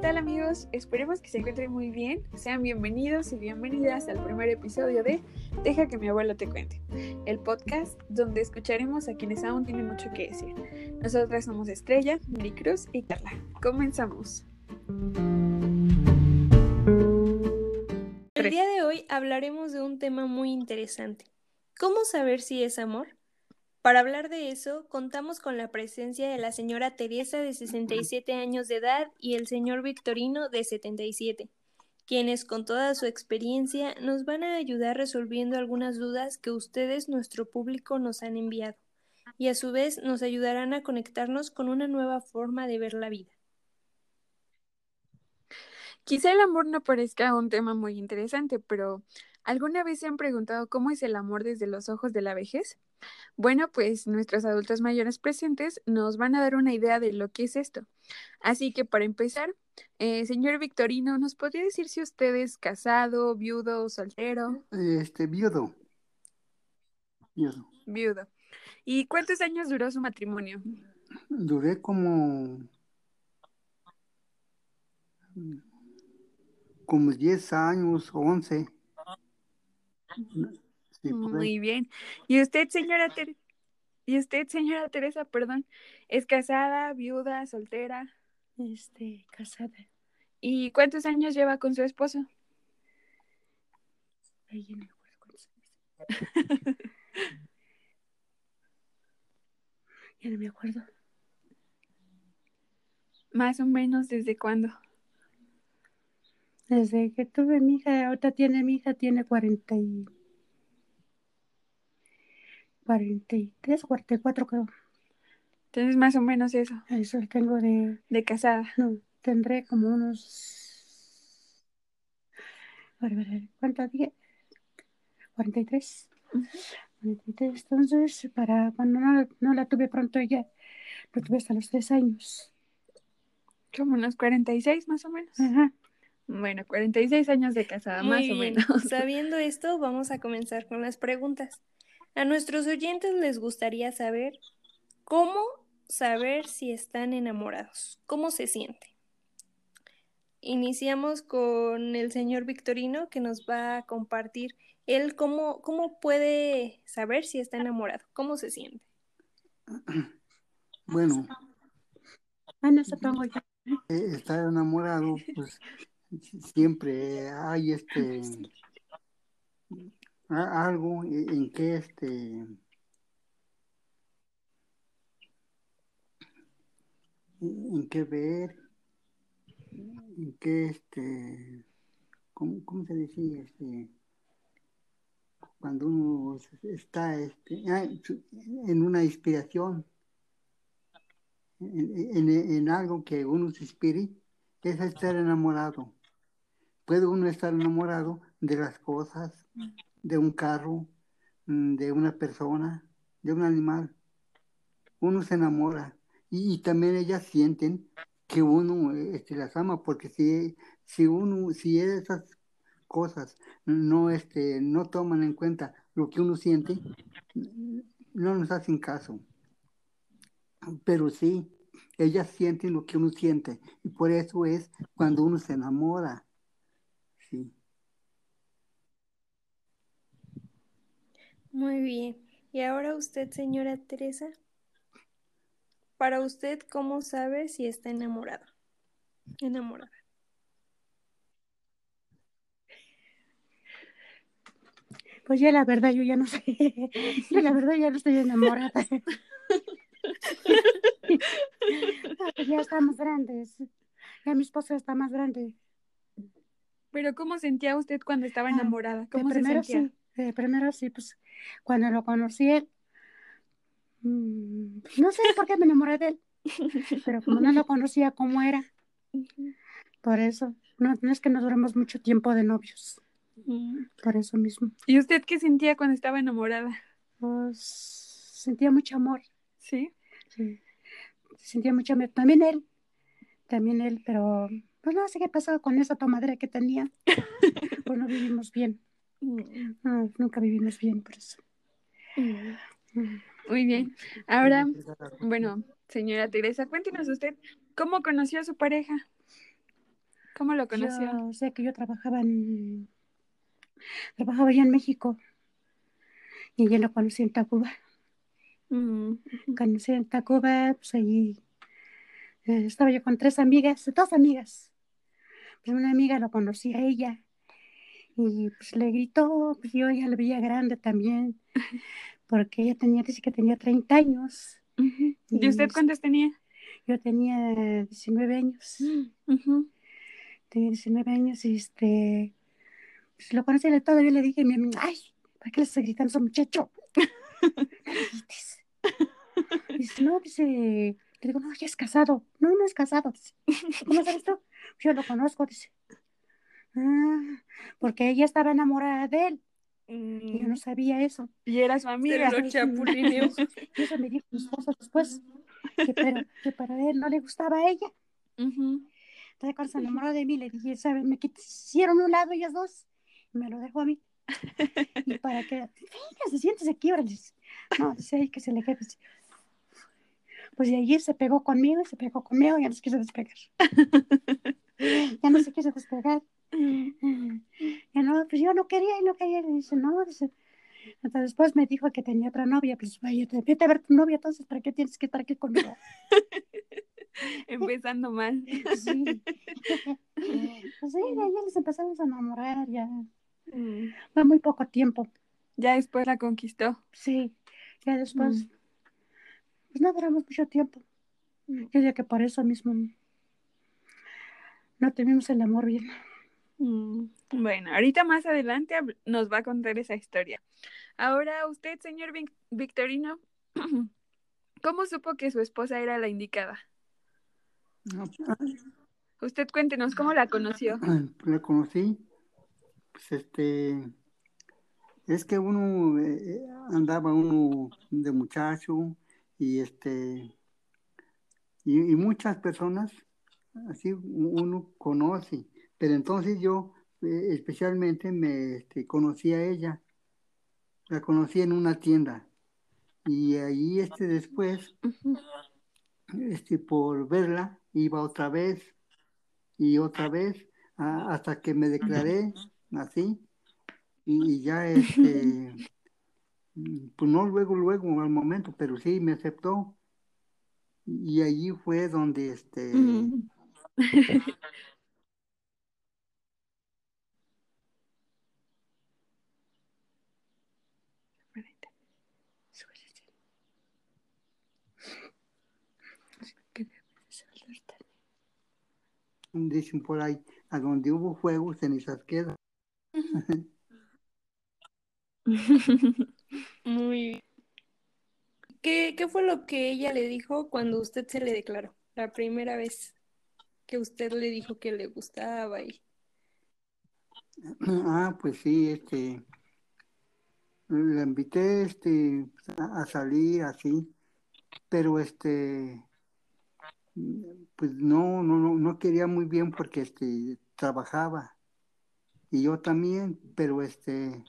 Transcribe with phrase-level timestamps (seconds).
[0.00, 0.68] tal amigos?
[0.70, 2.22] Esperemos que se encuentren muy bien.
[2.36, 5.20] Sean bienvenidos y bienvenidas al primer episodio de
[5.64, 6.80] Deja que mi abuelo te cuente,
[7.26, 10.54] el podcast donde escucharemos a quienes aún tienen mucho que decir.
[11.02, 12.20] Nosotras somos Estrella,
[12.54, 13.32] Cruz y Carla.
[13.60, 14.46] Comenzamos.
[18.34, 21.24] El día de hoy hablaremos de un tema muy interesante.
[21.76, 23.17] ¿Cómo saber si es amor?
[23.82, 28.68] Para hablar de eso, contamos con la presencia de la señora Teresa de 67 años
[28.68, 31.48] de edad y el señor Victorino de 77,
[32.04, 37.46] quienes con toda su experiencia nos van a ayudar resolviendo algunas dudas que ustedes, nuestro
[37.46, 38.76] público, nos han enviado,
[39.38, 43.08] y a su vez nos ayudarán a conectarnos con una nueva forma de ver la
[43.08, 43.30] vida.
[46.02, 49.02] Quizá el amor no parezca un tema muy interesante, pero
[49.48, 52.78] ¿alguna vez se han preguntado cómo es el amor desde los ojos de la vejez?
[53.36, 57.44] Bueno, pues nuestros adultos mayores presentes nos van a dar una idea de lo que
[57.44, 57.86] es esto.
[58.40, 59.54] Así que para empezar,
[59.98, 64.64] eh, señor Victorino, ¿nos podría decir si usted es casado, viudo o soltero?
[64.70, 65.74] Este, viudo.
[67.34, 67.70] Viudo.
[67.86, 68.28] Viudo.
[68.84, 70.60] ¿Y cuántos años duró su matrimonio?
[71.30, 72.60] Duré como
[76.84, 78.77] como 10 años, 11.
[81.02, 81.88] Muy bien.
[82.26, 83.38] ¿Y usted, señora Teresa?
[84.06, 85.66] ¿Y usted, señora Teresa, perdón,
[86.08, 88.14] es casada, viuda, soltera?
[88.56, 89.76] Este, casada.
[90.40, 92.24] ¿Y cuántos años lleva con su esposo?
[94.50, 95.68] Ay, no me acuerdo cuántos años.
[100.20, 100.82] ya no me acuerdo.
[103.32, 104.70] Más o menos, ¿desde cuándo?
[106.68, 110.04] Desde que tuve mi hija, ahorita tiene mi hija, tiene cuarenta y
[112.84, 114.66] 43, 44 creo.
[115.66, 116.74] Entonces más o menos eso.
[116.88, 117.98] Eso tengo de...
[118.08, 118.72] De casada.
[118.76, 121.64] No, tendré como unos...
[122.98, 124.12] ¿Cuánto dije?
[125.34, 126.08] 43.
[127.00, 127.66] 43.
[127.70, 129.00] Entonces, para cuando
[129.40, 130.46] no, la tuve pronto ya,
[131.12, 132.52] lo tuve hasta los 3 años.
[133.76, 135.38] Como unos 46 más o menos.
[135.38, 135.72] Ajá.
[136.28, 138.64] Bueno, 46 años de casada, más o menos.
[138.88, 141.62] Sabiendo esto, vamos a comenzar con las preguntas.
[142.14, 144.38] A nuestros oyentes les gustaría saber
[145.04, 145.40] cómo
[145.88, 148.94] saber si están enamorados, cómo se siente.
[150.42, 154.54] Iniciamos con el señor Victorino que nos va a compartir
[154.86, 158.84] él cómo, cómo puede saber si está enamorado, cómo se siente.
[160.86, 161.26] Bueno,
[162.62, 162.70] ah,
[163.88, 165.58] eh, estar enamorado, pues
[166.40, 168.22] siempre hay este
[170.28, 172.46] algo en que este
[177.40, 178.56] en qué ver
[179.72, 181.64] en qué este
[182.34, 183.88] ¿cómo, cómo se decía este
[185.58, 189.84] cuando uno está este, en una inspiración
[191.60, 194.08] en, en, algo que uno se inspire
[194.62, 195.92] es estar enamorado
[196.88, 199.30] puede uno estar enamorado de las cosas
[200.02, 200.88] de un carro,
[201.44, 202.82] mm, de una persona,
[203.22, 203.94] de un animal.
[204.98, 205.98] Uno se enamora
[206.30, 207.90] y, también ellas sienten
[208.26, 210.56] que uno este, las ama, porque si,
[210.86, 212.24] si uno, si esas
[212.86, 216.80] cosas no, este, no toman en cuenta lo que uno siente,
[218.14, 219.20] no nos hacen caso.
[220.84, 221.50] Pero sí,
[221.98, 226.24] ellas sienten lo que uno siente y por eso es cuando uno se enamora.
[227.30, 227.52] Sí.
[231.58, 232.16] Muy bien.
[232.52, 234.28] Y ahora usted, señora Teresa,
[235.96, 238.46] para usted, ¿cómo sabe si está enamorado?
[239.40, 239.90] Enamorada.
[245.26, 246.44] Pues ya la verdad, yo ya no sé.
[247.28, 248.70] Yo la verdad ya no estoy enamorada.
[252.46, 253.56] ya estamos grandes.
[254.24, 255.54] Ya mi esposo está más grande.
[256.92, 259.08] Pero ¿cómo sentía usted cuando estaba ah, enamorada?
[259.10, 259.90] ¿Cómo se sentía?
[260.34, 261.16] Primero sí, pues
[261.62, 262.68] cuando lo conocí,
[264.02, 266.20] mm, no sé por qué me enamoré de él,
[267.04, 268.64] pero como no lo conocía cómo era,
[270.00, 273.00] por eso, no, es que no duremos mucho tiempo de novios,
[274.02, 274.70] por eso mismo.
[274.86, 276.70] ¿Y usted qué sentía cuando estaba enamorada?
[277.18, 277.58] Pues
[278.32, 279.22] sentía mucho amor.
[279.58, 279.90] ¿Sí?
[280.28, 280.60] Sí,
[281.36, 282.08] sentía mucho amor.
[282.08, 282.64] También él,
[283.46, 284.48] también él, pero
[284.80, 286.90] pues no sé qué pasó con esa tomadera que tenía.
[287.84, 288.80] pues no vivimos bien.
[289.20, 291.42] No, nunca vivimos bien por eso.
[293.48, 293.94] Muy bien.
[294.26, 294.66] Ahora,
[295.20, 297.34] bueno, señora Teresa, cuéntenos usted,
[297.74, 298.94] ¿cómo conoció a su pareja?
[300.36, 301.10] ¿Cómo lo conoció?
[301.12, 302.88] Yo sé que yo trabajaba en
[304.16, 305.16] trabajaba allá en México
[306.56, 307.70] y yo lo conocí en Tacuba.
[308.68, 309.14] Mm.
[309.56, 311.42] Conocí en Tacuba, pues allí
[312.44, 314.70] eh, estaba yo con tres amigas, dos amigas.
[315.64, 317.20] Pues una amiga lo conocí a ella
[318.18, 321.40] y pues le gritó, pues yo ya la veía grande también,
[322.26, 324.56] porque ella tenía, dice que tenía 30 años.
[324.76, 326.30] ¿Y Y usted cuántos tenía?
[326.86, 328.76] yo tenía 19 años.
[330.48, 332.34] Tenía 19 años y este,
[333.16, 334.00] pues lo conocí de todo.
[334.00, 334.96] Yo le dije a mi amiga, ay,
[335.38, 336.70] ¿para qué le estás gritando a ese muchacho?
[339.78, 342.24] Dice, no, dice, le digo, no, ya es casado.
[342.38, 343.12] No, no es casado.
[343.12, 343.34] Dice,
[343.86, 344.38] ¿cómo sabes tú?
[344.80, 345.70] Yo lo conozco, dice.
[346.78, 347.42] Ah,
[347.78, 349.40] porque ella estaba enamorada de él
[349.88, 351.28] y yo no Mm, sabía eso.
[351.44, 352.30] Y era su amiga.
[352.30, 353.28] lo chapulineó.
[353.76, 355.20] Y eso me dijo mi esposo después,
[355.76, 357.86] que, pero, que para él no le gustaba a ella.
[358.36, 361.04] Entonces cuando se enamoró de mí, le dije, ¿sabes?
[361.04, 362.86] Me hicieron un lado ellas dos
[363.32, 364.00] y me lo dejó a mí.
[365.06, 367.16] Y para que, venga, se siente aquí, órale.
[367.78, 368.78] No, dice, ay, que se le quede.
[370.56, 373.36] Pues de allí se pegó conmigo, y se pegó conmigo, ya no se quiso despegar.
[374.80, 376.22] Ya no se quiso despegar.
[377.94, 379.42] Ya no, pues yo no quería y no quería.
[379.42, 380.30] Le dice, no, dice.
[381.02, 384.16] Entonces después me dijo que tenía otra novia, pues vaya, vete a ver tu novia,
[384.16, 385.76] entonces, ¿para qué tienes que estar aquí conmigo?
[387.48, 388.44] Empezando mal.
[388.76, 389.20] Sí.
[390.80, 392.86] Pues sí, ahí nos empezamos a enamorar, ya.
[393.52, 393.92] Mm.
[394.14, 395.06] Fue muy poco tiempo.
[395.56, 396.80] Ya después la conquistó.
[396.92, 397.32] Sí,
[397.84, 398.48] ya después, Mm.
[399.70, 400.82] pues no duramos mucho tiempo.
[401.46, 402.74] Yo digo que por eso mismo
[404.78, 405.88] no tuvimos el amor bien.
[406.58, 408.74] Mm, Bueno, ahorita más adelante
[409.06, 410.40] nos va a contar esa historia.
[410.96, 413.20] Ahora usted, señor Vic- Victorino,
[414.62, 416.58] ¿cómo supo que su esposa era la indicada?
[417.84, 418.04] No,
[419.20, 420.78] Usted cuéntenos cómo la conoció.
[421.24, 421.98] la conocí,
[422.92, 423.82] pues este,
[425.06, 428.96] es que uno eh, andaba uno de muchacho
[429.38, 430.36] y este,
[431.64, 432.92] y, y muchas personas,
[433.70, 435.46] así uno conoce,
[435.78, 436.72] pero entonces yo
[437.02, 439.80] eh, especialmente me este, conocí a ella,
[440.88, 442.26] la conocí en una tienda.
[443.06, 444.74] Y ahí este después,
[446.18, 448.62] este, por verla, iba otra vez
[449.56, 450.46] y otra vez
[450.76, 452.34] a- hasta que me declaré
[452.72, 453.20] así.
[454.04, 455.52] Y, y ya este
[456.96, 459.74] pues no luego luego al momento pero sí me aceptó.
[460.86, 462.72] Y allí fue donde este
[479.48, 480.18] dicen por ahí
[480.50, 482.36] a donde hubo fuego cenizas quedan
[486.64, 487.20] Muy bien.
[488.60, 491.76] ¿Qué, qué fue lo que ella le dijo cuando usted se le declaró?
[491.94, 492.94] La primera vez
[493.66, 495.82] que usted le dijo que le gustaba y...
[497.86, 499.24] ah pues sí este
[500.68, 503.94] la invité este a, a salir así
[504.68, 505.82] pero este
[507.56, 511.36] pues no, no, no, quería muy bien porque este trabajaba.
[512.30, 514.24] Y yo también, pero este,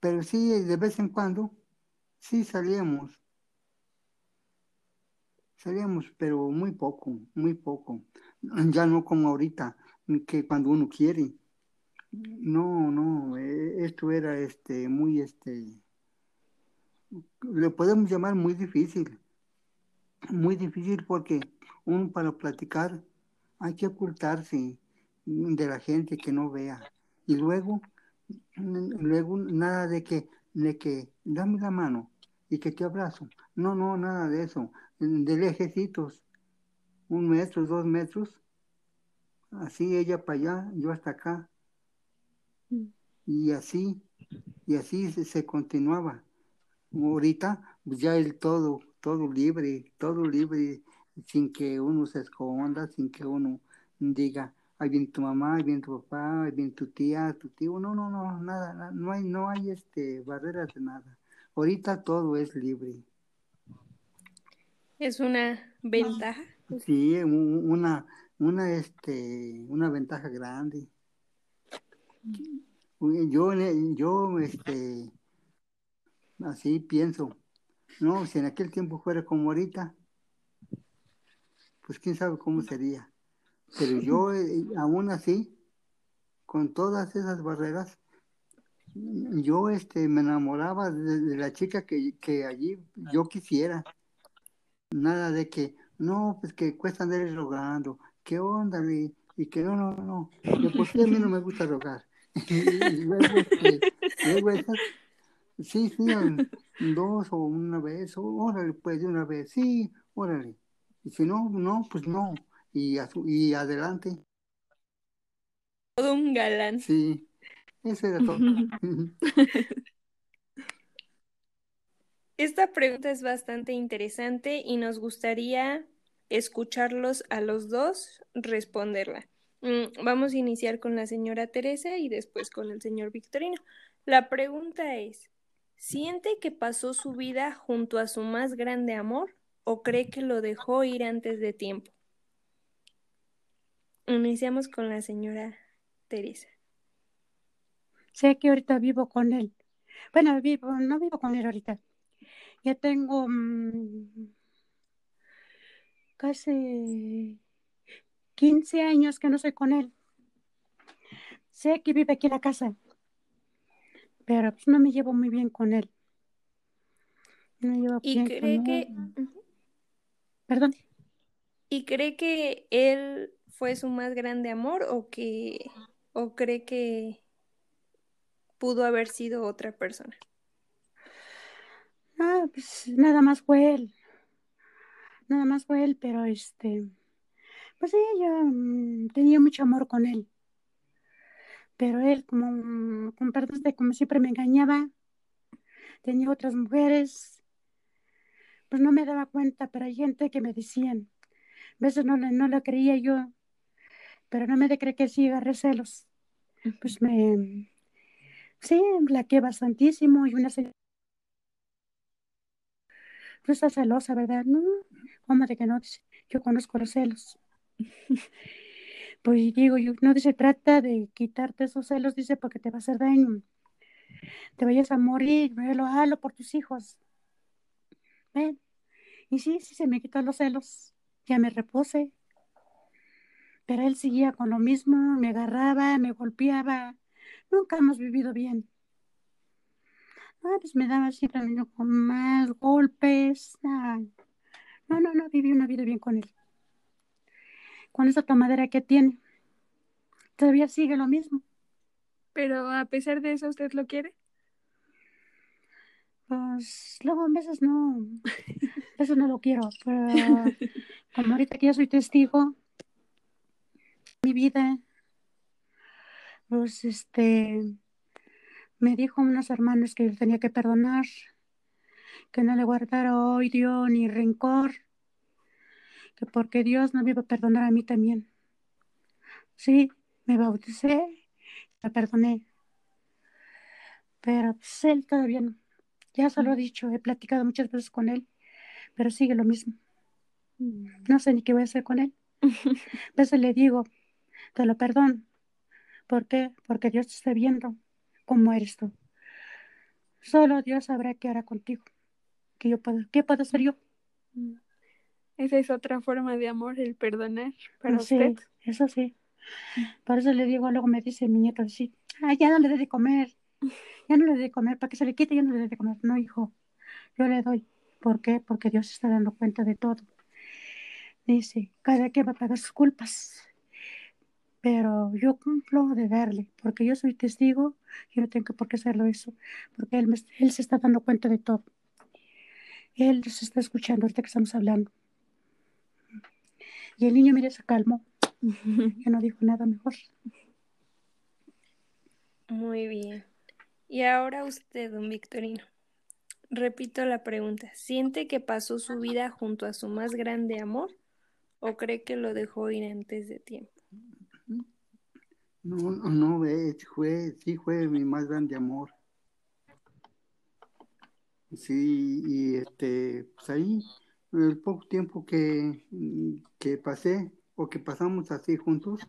[0.00, 1.52] pero sí de vez en cuando
[2.20, 3.20] sí salíamos,
[5.56, 8.02] salíamos, pero muy poco, muy poco,
[8.70, 9.76] ya no como ahorita,
[10.26, 11.34] que cuando uno quiere,
[12.12, 15.82] no, no, eh, esto era este muy este,
[17.42, 19.18] le podemos llamar muy difícil.
[20.30, 21.40] Muy difícil porque
[21.84, 23.02] uno para platicar
[23.58, 24.78] hay que ocultarse
[25.24, 26.82] de la gente que no vea.
[27.26, 27.80] Y luego,
[28.56, 32.10] luego nada de que, de que dame la mano
[32.48, 33.28] y que te abrazo.
[33.54, 34.70] No, no, nada de eso.
[34.98, 36.22] De lejecitos,
[37.08, 38.40] un metro, dos metros,
[39.50, 41.50] así ella para allá, yo hasta acá.
[43.26, 44.02] Y así,
[44.66, 46.22] y así se, se continuaba.
[46.92, 50.82] Ahorita, pues ya el todo, todo libre, todo libre,
[51.26, 53.60] sin que uno se esconda, sin que uno
[53.98, 57.78] diga, ahí viene tu mamá, ahí viene tu papá, ahí viene tu tía, tu tío,
[57.78, 61.18] no, no, no, nada, no hay, no hay este barreras de nada.
[61.54, 63.04] Ahorita todo es libre.
[64.98, 66.42] Es una ventaja.
[66.80, 68.06] Sí, una,
[68.38, 70.88] una, este, una ventaja grande.
[73.00, 73.52] Yo,
[73.96, 75.12] yo, este,
[76.42, 77.36] así pienso.
[78.00, 79.94] No, si en aquel tiempo fuera como ahorita,
[81.86, 83.10] pues quién sabe cómo sería.
[83.78, 85.56] Pero yo, eh, aún así,
[86.46, 87.98] con todas esas barreras,
[88.94, 92.78] yo este, me enamoraba de, la chica que, que, allí
[93.12, 93.84] yo quisiera.
[94.90, 98.80] Nada de que, no, pues que cuesta andar rogando, ¿qué onda?
[98.90, 99.12] Y,
[99.46, 102.04] que no, no, no, de por a mí no me gusta rogar.
[102.48, 103.80] y, luego, este,
[104.30, 104.76] luego esas,
[105.58, 106.06] sí, sí,
[106.94, 110.56] dos o una vez, órale, pues de una vez, sí, órale.
[111.04, 112.34] Y si no, no, pues no.
[112.72, 114.24] Y, y adelante.
[115.94, 116.80] Todo un galán.
[116.80, 117.28] Sí,
[117.82, 118.38] eso era todo.
[122.36, 125.86] Esta pregunta es bastante interesante y nos gustaría
[126.30, 129.28] escucharlos a los dos responderla.
[129.60, 133.62] Mm, vamos a iniciar con la señora Teresa y después con el señor Victorino.
[134.04, 135.30] La pregunta es,
[135.76, 140.40] ¿siente que pasó su vida junto a su más grande amor o cree que lo
[140.40, 141.90] dejó ir antes de tiempo?
[144.06, 145.56] Iniciamos con la señora
[146.08, 146.48] Teresa.
[148.12, 149.52] Sé que ahorita vivo con él.
[150.12, 151.78] Bueno, vivo, no vivo con él ahorita.
[152.62, 154.28] Ya tengo mm,
[156.16, 157.38] casi
[158.34, 159.92] 15 años que no soy con él.
[161.50, 162.74] Sé que vive aquí en la casa,
[164.24, 165.90] pero pues, no me llevo muy bien con él.
[168.02, 168.88] ¿Y cree que...
[170.54, 170.76] Perdón.
[171.68, 175.68] ¿Y cree que él fue su más grande amor o que
[176.12, 177.24] o cree que
[178.58, 180.16] pudo haber sido otra persona?
[182.20, 183.92] Ah, pues nada más fue él.
[185.26, 186.88] Nada más fue él, pero este,
[187.78, 190.28] pues sí, yo mm, tenía mucho amor con él.
[191.76, 193.12] Pero él, como, mm,
[193.60, 194.88] de como siempre me engañaba,
[196.02, 197.33] tenía otras mujeres,
[198.74, 202.48] pues no me daba cuenta, pero hay gente que me decían, a veces no, no
[202.48, 203.30] la creía yo,
[204.28, 206.08] pero no me de creer que sí agarré celos.
[206.80, 207.70] Pues me,
[208.60, 210.72] sí, la que bastantísimo y una señora.
[213.44, 214.42] Tú estás celosa, ¿verdad?
[214.44, 214.60] No,
[215.28, 215.78] ¿cómo de que no?
[216.28, 217.38] Yo conozco los celos.
[219.22, 222.80] pues digo, yo, no se trata de quitarte esos celos, dice, porque te va a
[222.80, 223.40] hacer daño.
[224.56, 226.98] Te vayas a morir, lo halo por tus hijos.
[228.34, 228.63] ¿Ven?
[229.30, 230.94] Y sí, sí, se me quitó los celos.
[231.26, 232.12] Ya me repuse.
[233.66, 236.94] Pero él seguía con lo mismo, me agarraba, me golpeaba.
[237.50, 238.68] Nunca hemos vivido bien.
[240.42, 241.40] Ah, pues me daba siempre
[241.74, 243.56] con más golpes.
[243.62, 246.30] no, no, no, viví una vida bien con él.
[247.92, 249.18] Con esa tomadera que tiene.
[250.36, 251.40] Todavía sigue lo mismo.
[252.34, 254.12] Pero a pesar de eso, ¿usted lo quiere?
[256.34, 258.08] Pues luego a veces no,
[258.98, 259.96] eso no lo quiero, pero
[261.14, 262.54] como ahorita que ya soy testigo,
[264.24, 264.78] mi vida,
[266.48, 267.76] pues este,
[268.80, 271.04] me dijo unos hermanos que yo tenía que perdonar,
[272.32, 274.72] que no le guardara odio ni rencor,
[276.16, 278.28] que porque Dios no me iba a perdonar a mí también.
[279.54, 279.88] Sí,
[280.24, 281.06] me bauticé,
[281.80, 282.44] la perdoné,
[284.20, 285.63] pero pues él todavía no.
[286.14, 288.26] Ya se lo he dicho, he platicado muchas veces con él,
[288.94, 289.74] pero sigue lo mismo.
[290.58, 290.86] Mm.
[291.08, 292.14] No sé ni qué voy a hacer con él.
[292.42, 293.84] A veces le digo,
[294.54, 295.20] te lo perdono.
[296.06, 296.50] ¿Por qué?
[296.66, 297.74] Porque Dios te está viendo
[298.24, 298.92] cómo eres tú.
[300.20, 301.84] Solo Dios sabrá qué hará contigo.
[302.58, 303.74] ¿Qué, yo puedo, ¿Qué puedo hacer yo?
[304.34, 304.54] Mm.
[305.36, 307.52] Esa es otra forma de amor, el perdonar
[307.82, 308.44] para sí, usted.
[308.60, 309.16] Eso sí.
[310.04, 311.92] Por eso le digo, luego me dice mi nieto, sí,
[312.22, 313.34] ah, ya no le dé de comer,
[314.08, 315.68] ya no le dé de comer, para que se le quite, ya no le dé
[315.68, 315.96] de comer.
[316.02, 316.52] No, hijo,
[317.16, 317.66] yo le doy.
[318.00, 318.40] ¿Por qué?
[318.40, 319.96] Porque Dios está dando cuenta de todo.
[321.26, 323.44] Dice, cada quien va a pagar sus culpas
[324.64, 327.76] pero yo cumplo de darle, porque yo soy testigo,
[328.12, 329.34] yo no tengo por qué hacerlo eso,
[329.76, 331.62] porque él, él se está dando cuenta de todo.
[332.94, 334.90] Él se está escuchando ahorita que estamos hablando.
[336.96, 338.02] Y el niño, mire, se calmó.
[339.04, 339.92] Ya no dijo nada mejor.
[342.48, 343.22] Muy bien.
[343.88, 345.64] Y ahora usted, don Victorino.
[346.50, 347.70] Repito la pregunta.
[347.74, 350.90] ¿Siente que pasó su vida junto a su más grande amor
[351.58, 353.72] o cree que lo dejó ir antes de tiempo?
[355.62, 356.44] No, no,
[356.94, 358.90] fue, sí fue mi más grande amor.
[361.56, 363.80] Sí, y este, pues ahí,
[364.32, 365.86] el poco tiempo que,
[366.58, 369.00] que pasé o que pasamos así juntos,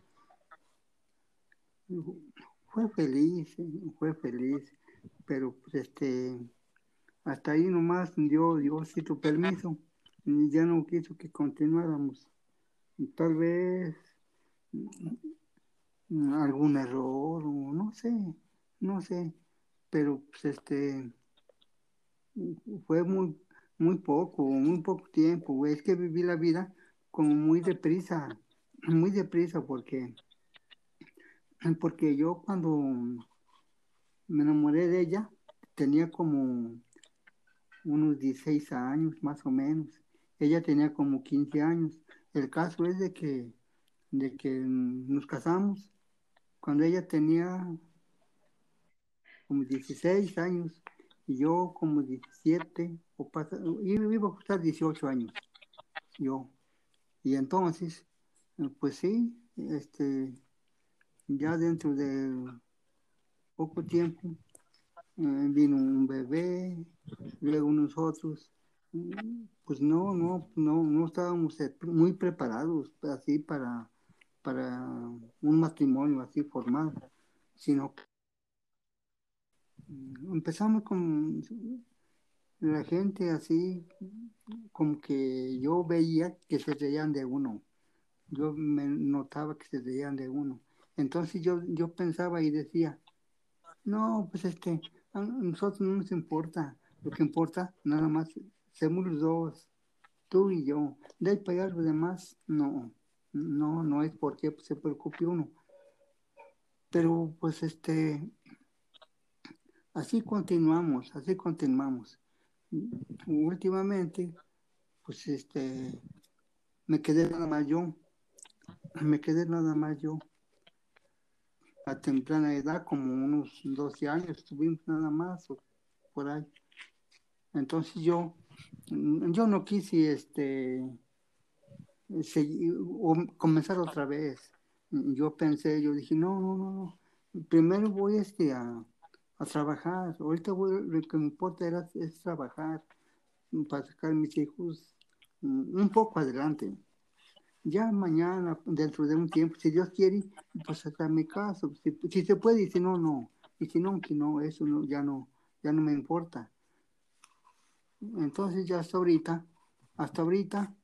[2.75, 3.55] fue feliz,
[3.98, 4.62] fue feliz,
[5.25, 6.38] pero pues este,
[7.24, 8.60] hasta ahí nomás dio
[9.05, 9.77] tu permiso
[10.25, 12.27] ya no quiso que continuáramos.
[13.15, 13.96] Tal vez
[16.10, 18.12] mm, algún error o no sé,
[18.82, 19.34] no sé,
[19.89, 21.13] pero pues este
[22.88, 23.38] fue muy
[23.77, 26.74] muy poco, muy poco tiempo, es que viví la vida
[27.10, 28.38] como muy deprisa,
[28.88, 30.13] muy deprisa porque
[31.79, 32.69] porque yo cuando
[34.27, 35.29] me enamoré de ella
[35.74, 36.79] tenía como
[37.84, 39.89] unos 16 años más o menos.
[40.39, 42.00] Ella tenía como 15 años.
[42.34, 43.51] El caso es de que,
[44.12, 45.91] de que nos casamos
[46.60, 47.65] cuando ella tenía
[49.48, 50.84] como 16 años
[51.27, 55.34] y yo como 17 o pasa, iba a costar 18 años
[56.17, 56.50] yo.
[57.24, 58.05] Y entonces,
[58.79, 60.34] pues sí, este,
[61.27, 62.51] ya dentro de
[63.55, 64.36] poco tiempo
[65.17, 66.86] eh, vino un bebé,
[67.41, 68.51] luego nosotros,
[69.63, 73.89] pues no, no, no, no estábamos muy preparados así para,
[74.41, 74.82] para
[75.41, 76.94] un matrimonio así formal,
[77.55, 78.03] sino que
[80.32, 81.41] empezamos con
[82.60, 83.88] la gente así,
[84.72, 87.62] como que yo veía que se reían de uno,
[88.29, 90.64] yo me notaba que se reían de uno.
[90.97, 92.99] Entonces yo, yo pensaba y decía,
[93.83, 94.81] no, pues este,
[95.13, 96.77] nosotros no nos importa.
[97.01, 98.29] Lo que importa, nada más,
[98.71, 99.67] somos los dos,
[100.27, 100.97] tú y yo.
[101.19, 102.91] De ahí para los demás, no.
[103.31, 105.51] No, no es porque se preocupe uno.
[106.89, 108.27] Pero pues este,
[109.93, 112.17] así continuamos, así continuamos.
[113.27, 114.33] Últimamente,
[115.03, 116.01] pues este,
[116.87, 117.93] me quedé nada más yo,
[119.01, 120.17] me quedé nada más yo
[121.85, 125.47] a temprana edad, como unos 12 años, tuvimos nada más
[126.13, 126.45] por ahí.
[127.53, 128.35] Entonces yo,
[128.87, 130.83] yo no quise este,
[133.37, 134.51] comenzar otra vez.
[134.89, 137.00] Yo pensé, yo dije, no, no, no, no.
[137.50, 138.83] Primero voy este, a,
[139.51, 140.15] trabajar.
[140.19, 142.83] Ahorita lo que me importa era, es trabajar
[143.69, 144.95] para sacar a mis hijos
[145.41, 146.75] un poco adelante
[147.65, 150.23] ya mañana, dentro de un tiempo, si Dios quiere,
[150.63, 151.73] pues hasta mi caso,
[152.11, 155.01] si, se puede, y si no, no, y si no, que no, eso no, ya
[155.01, 155.27] no,
[155.63, 156.51] ya no me importa.
[157.99, 159.43] Entonces ya hasta ahorita,
[159.97, 160.75] hasta ahorita,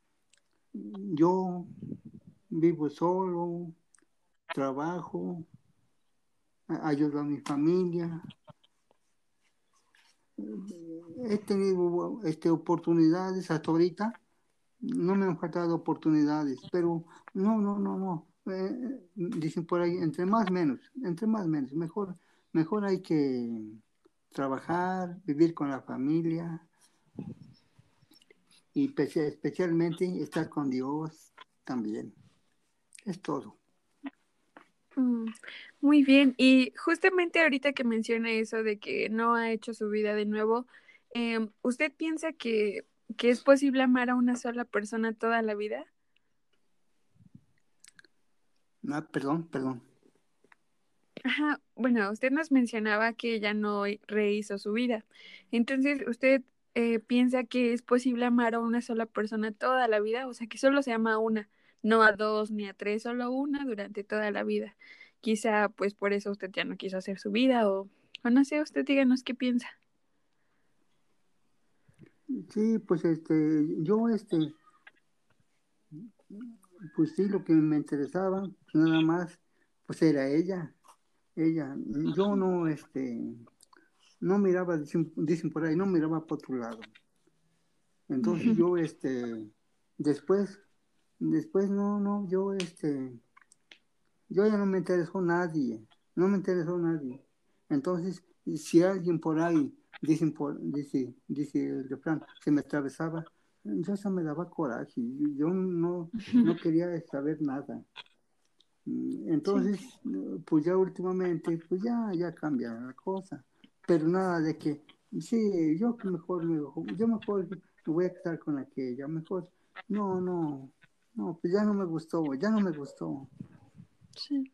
[0.74, 1.68] yo
[2.50, 3.72] vivo solo,
[4.52, 5.46] trabajo,
[6.68, 8.24] ayudo a mi familia.
[11.30, 14.20] He tenido este, oportunidades hasta ahorita
[14.82, 18.28] no me han faltado oportunidades, pero no, no, no, no.
[18.52, 22.18] Eh, dicen por ahí, entre más menos, entre más menos, mejor,
[22.54, 23.78] mejor hay que
[24.34, 26.68] trabajar, vivir con la familia
[28.74, 32.14] y especialmente estar con Dios también.
[33.06, 33.58] Es todo.
[34.96, 35.28] Mm,
[35.80, 40.16] muy bien, y justamente ahorita que menciona eso de que no ha hecho su vida
[40.16, 40.68] de nuevo,
[41.14, 42.86] em, ¿usted piensa que
[43.18, 45.86] que es posible amar a una sola persona toda la vida?
[48.82, 49.84] No, perdón, perdón.
[51.24, 55.06] Ajá, bueno, usted nos mencionaba que ella no rehizo su vida.
[55.52, 56.42] Entonces, ¿usted
[56.74, 60.28] eh, piensa que es posible amar a una sola persona toda la vida?
[60.28, 61.50] O sea, que solo se ama a una,
[61.84, 64.76] no a dos ni a tres, solo una durante toda la vida.
[65.22, 67.88] Quizá, pues por eso usted ya no quiso hacer su vida o,
[68.24, 69.81] o no sé, usted díganos qué piensa.
[72.50, 74.54] Sí, pues este, yo este,
[76.96, 79.40] pues sí, lo que me interesaba, nada más,
[79.86, 80.74] pues era ella,
[81.36, 81.76] ella.
[82.16, 83.22] Yo no, este,
[84.20, 86.80] no miraba, dicen, por ahí, no miraba por otro lado.
[88.08, 89.50] Entonces yo, este,
[89.98, 90.60] después,
[91.20, 93.20] después no, no, yo, este,
[94.30, 97.26] yo ya no me interesó nadie, no me interesó nadie.
[97.70, 98.24] Entonces,
[98.56, 103.24] si alguien por ahí dicen por, dice, dice el refrán, se me atravesaba,
[103.64, 105.02] yo eso me daba coraje,
[105.36, 107.84] yo no, no quería saber nada.
[108.86, 110.00] Mm, entonces,
[110.46, 113.44] pues ya últimamente, pues ya, ya cambia la cosa,
[113.86, 114.82] pero nada de que,
[115.20, 116.44] sí, yo mejor,
[116.98, 119.50] yo mejor me voy a quedar con aquella, mejor,
[119.88, 120.72] no, no,
[121.14, 123.30] no, pues ya no me gustó, ya no me gustó.
[124.16, 124.52] Sí.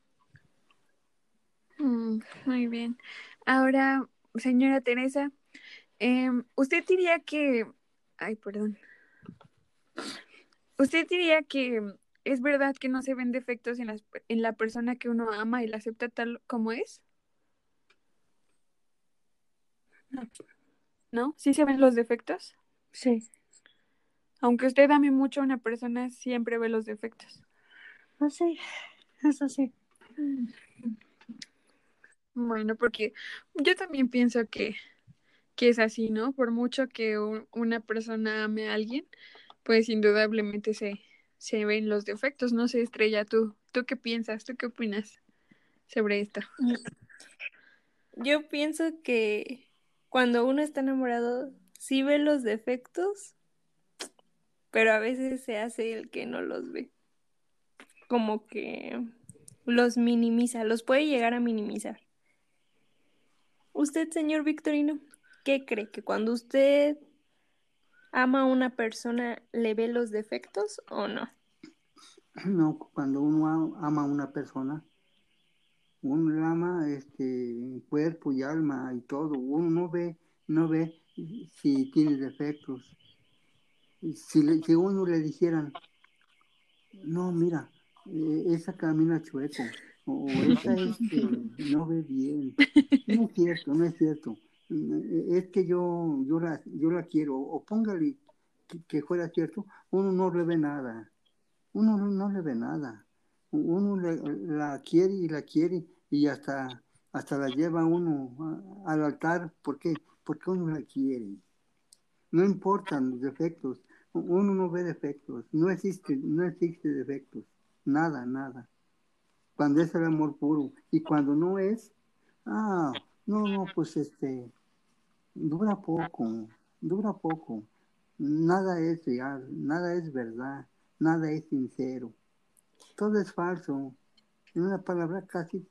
[1.79, 2.97] Mm, muy bien.
[3.45, 5.31] Ahora, señora Teresa,
[6.00, 7.65] em, ¿usted diría que,
[8.17, 8.78] ay, perdón,
[10.78, 11.82] ¿usted diría que
[12.24, 15.67] es verdad que no se ven defectos en, en la persona que uno ama y
[15.67, 17.02] la acepta tal como es?
[20.10, 20.24] No.
[21.12, 21.34] ¿No?
[21.38, 22.56] ¿Sí se ven los defectos?
[22.91, 23.30] Sí.
[24.41, 27.41] Aunque usted ame mucho a una persona, siempre ve los defectos.
[28.20, 28.58] No sé.
[29.24, 29.74] Eso sí.
[32.34, 33.13] Bueno, porque
[33.56, 34.76] yo también pienso que,
[35.58, 36.32] que es así, ¿no?
[36.32, 39.06] Por mucho que un- una persona ame a alguien,
[39.63, 41.02] pues indudablemente se,
[41.38, 42.54] se ven los defectos.
[42.54, 44.46] No sé, Estrella, ¿tú, ¿tú qué piensas?
[44.46, 45.20] ¿Tú qué opinas
[45.88, 46.41] sobre esto?
[48.13, 49.67] Yo pienso que
[50.10, 53.36] cuando uno está enamorado, sí ve los defectos,
[54.72, 56.91] pero a veces se hace el que no los ve.
[58.08, 59.04] Como que
[59.65, 62.00] los minimiza, los puede llegar a minimizar.
[63.74, 65.00] Usted, señor Victorino,
[65.47, 65.89] ¿qué cree?
[65.89, 66.97] ¿Que cuando usted
[68.12, 71.29] ama a una persona le ve los defectos o no?
[72.45, 74.83] No, cuando uno ama a una persona,
[76.01, 79.36] uno ama este, cuerpo y alma y todo.
[79.36, 81.01] Uno no ve, no ve
[81.62, 82.81] si tiene defectos.
[84.15, 85.73] Si, le- si uno le dijeran,
[87.05, 87.71] no, mira,
[88.12, 89.63] eh, esa camina chueco,
[90.07, 91.21] o, o esa este,
[91.69, 92.53] no ve bien.
[93.07, 94.38] No es cierto, no es cierto.
[94.69, 98.17] Eh, Es que yo, yo, la, yo la quiero, o póngale
[98.88, 101.10] que, fuera cierto, uno no le ve nada.
[101.73, 103.06] Uno no, le ve nada.
[103.51, 109.53] Uno la quiere y la quiere y hasta, hasta la lleva uno al altar.
[109.62, 109.93] ¿Por qué?
[110.23, 111.38] Porque uno la quiere.
[112.32, 113.82] No importan los defectos.
[114.12, 115.45] Uno no ve defectos.
[115.51, 117.45] No existe, no existe defectos.
[117.86, 118.67] Nada, nada.
[119.56, 120.73] Cuando es el amor puro.
[120.91, 121.93] Y cuando no es,
[122.45, 122.91] ah,
[123.25, 124.51] no, no, pues este,
[125.39, 126.47] dura poco,
[126.82, 127.63] dura poco.
[128.19, 130.65] Nada es real, nada es verdad,
[131.00, 132.12] nada es sincero.
[132.95, 133.93] Todo es falso.
[134.56, 135.67] En una palabra casi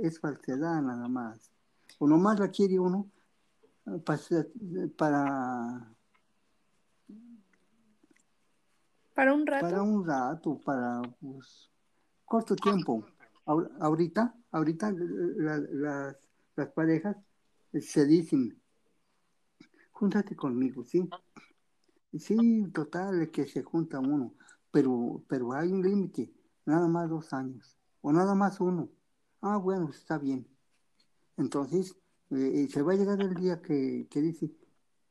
[0.00, 1.50] es falsedad nada más.
[1.98, 3.08] O nomás la quiere uno
[3.86, 4.00] eh,
[4.96, 5.92] para,
[9.14, 9.66] ¿Para un rato?
[9.66, 11.68] para un rato, para pues,
[12.24, 13.04] corto tiempo.
[13.46, 16.16] Ahor- Ahorita, ahorita la- las,
[16.56, 17.16] las parejas
[17.80, 18.59] se dicen,
[20.00, 21.06] júntate conmigo, ¿sí?
[22.18, 24.34] Sí, total, que se junta uno,
[24.70, 26.32] pero, pero hay un límite,
[26.64, 28.88] nada más dos años, o nada más uno.
[29.42, 30.48] Ah, bueno, está bien.
[31.36, 31.94] Entonces,
[32.30, 34.50] eh, se va a llegar el día que, que dice,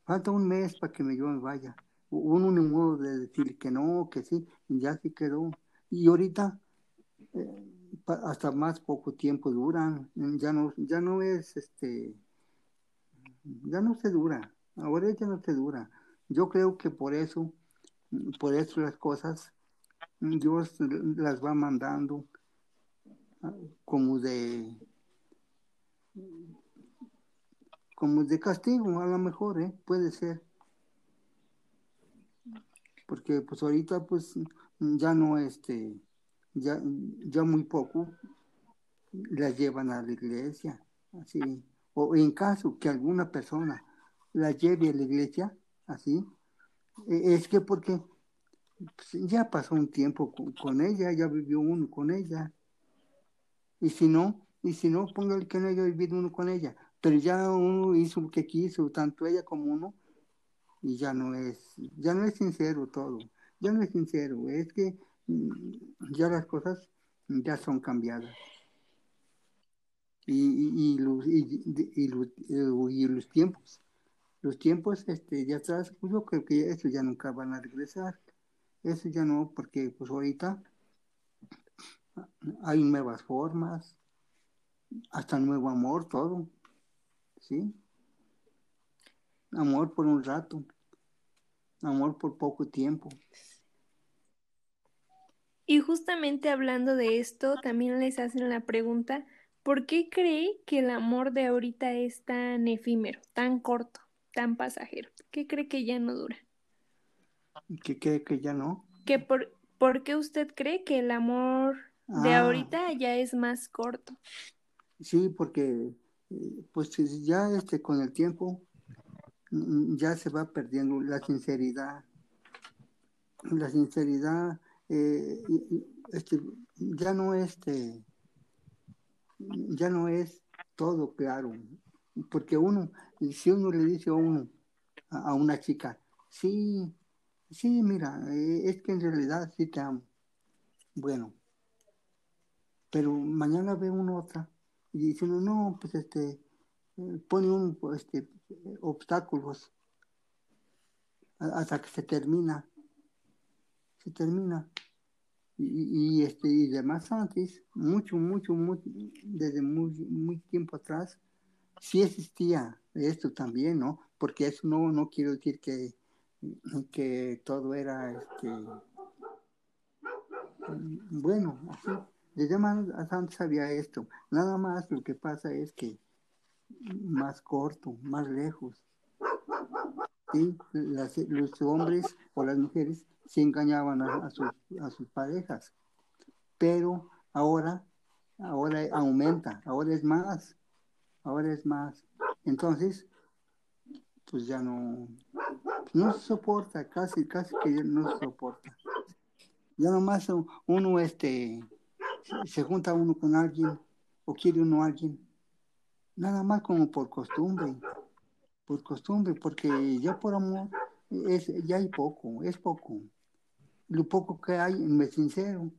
[0.05, 1.75] falta un mes para que me, yo me vaya.
[2.09, 5.51] Uno ni modo de decir que no, que sí, ya se quedó.
[5.91, 6.59] Y ahorita,
[7.33, 12.15] eh, hasta más poco tiempo duran, ya no, ya no es este,
[13.43, 15.89] ya no se dura, ahora ya no se dura.
[16.27, 17.53] Yo creo que por eso,
[18.39, 19.51] por eso las cosas,
[20.19, 22.25] Dios las va mandando
[23.41, 23.53] ah,
[23.85, 24.77] como de,
[27.95, 29.73] como de castigo, a lo mejor, ¿eh?
[29.85, 30.41] Puede ser.
[33.07, 34.35] Porque pues ahorita pues
[34.79, 35.99] ya no este,
[36.53, 36.79] ya,
[37.25, 38.07] ya muy poco
[39.11, 40.79] las llevan a la iglesia,
[41.13, 41.63] así.
[41.93, 43.83] O en caso que alguna persona
[44.33, 45.55] la lleve a la iglesia,
[45.87, 46.25] así,
[47.07, 48.01] e- es que porque
[48.95, 52.51] pues, ya pasó un tiempo con, ella, ya vivió uno con ella.
[53.81, 56.75] Y si no, y si no, póngale que no haya vivido uno con ella.
[57.01, 59.93] Pero ya uno hizo lo que quiso, tanto ella como uno,
[60.81, 63.19] y ya no es, ya no es sincero todo.
[63.59, 65.49] Ya no es sincero, es que mm,
[66.11, 66.89] ya las cosas
[67.27, 68.35] ya son cambiadas.
[70.25, 73.81] Y, y, y los, y los tiempos,
[74.41, 78.19] los tiempos este, de atrás, yo creo que eso ya nunca van a regresar.
[78.83, 80.61] Eso ya no, porque pues ahorita
[82.63, 83.95] hay nuevas formas,
[85.11, 86.47] hasta nuevo amor, todo.
[87.41, 87.73] ¿Sí?
[89.51, 90.63] Amor por un rato,
[91.81, 93.09] amor por poco tiempo.
[95.65, 99.25] Y justamente hablando de esto, también les hacen la pregunta,
[99.63, 104.01] ¿por qué cree que el amor de ahorita es tan efímero, tan corto,
[104.33, 105.09] tan pasajero?
[105.31, 106.37] ¿Qué cree que ya no dura?
[107.83, 108.85] ¿Que cree que ya no?
[109.05, 112.45] ¿Que por, ¿Por qué usted cree que el amor de Ah.
[112.45, 114.17] ahorita ya es más corto?
[114.99, 115.93] Sí, porque
[116.29, 116.89] eh, pues
[117.25, 118.61] ya este con el tiempo
[119.51, 122.03] mm, ya se va perdiendo la sinceridad.
[123.43, 125.41] La sinceridad eh,
[126.11, 126.41] este,
[126.77, 128.03] ya no este
[129.39, 130.41] ya no es
[130.75, 131.53] todo claro.
[132.29, 134.47] Porque uno, si uno le dice a uno,
[135.09, 136.93] a, una chica, sí,
[137.51, 140.01] sí, mira, eh, es que en realidad sí te amo.
[140.95, 141.33] Bueno,
[142.89, 144.49] pero mañana ve uno otra
[144.93, 146.41] y dice uno, no, pues este,
[146.97, 148.29] eh, pone un este,
[148.81, 149.71] obstáculos
[151.39, 152.65] hasta que se termina,
[154.03, 154.69] se termina.
[155.57, 158.83] y, este, y demás antes, mucho, mucho, mucho,
[159.23, 161.19] desde muy, muy tiempo atrás,
[161.79, 163.99] sí existía esto también, ¿no?
[164.17, 165.95] Porque eso no, no quiero decir que,
[166.91, 168.49] que todo era, este,
[171.11, 171.89] bueno, así,
[172.35, 174.07] desde más antes había esto.
[174.31, 175.99] Nada más lo que pasa es que
[177.01, 178.81] más corto, más lejos.
[180.31, 180.55] ¿sí?
[180.73, 184.47] los hombres o las mujeres se engañaban a, sus,
[184.81, 185.73] a sus parejas.
[186.57, 187.83] Pero ahora,
[188.39, 190.55] ahora aumenta, ahora es más,
[191.29, 192.03] ahora es más.
[192.43, 193.07] Entonces,
[194.29, 195.07] pues ya no,
[195.93, 198.75] no soporta, casi, casi que no soporta.
[199.77, 200.27] Ya nomás
[200.65, 201.63] uno este,
[202.45, 203.79] se junta uno con alguien
[204.25, 205.19] o quiere uno a alguien,
[206.15, 207.75] nada más como por costumbre,
[208.65, 210.69] por costumbre, porque ya por amor
[211.09, 213.01] es, ya hay poco, es poco
[213.89, 215.71] lo poco que hay, me sincero.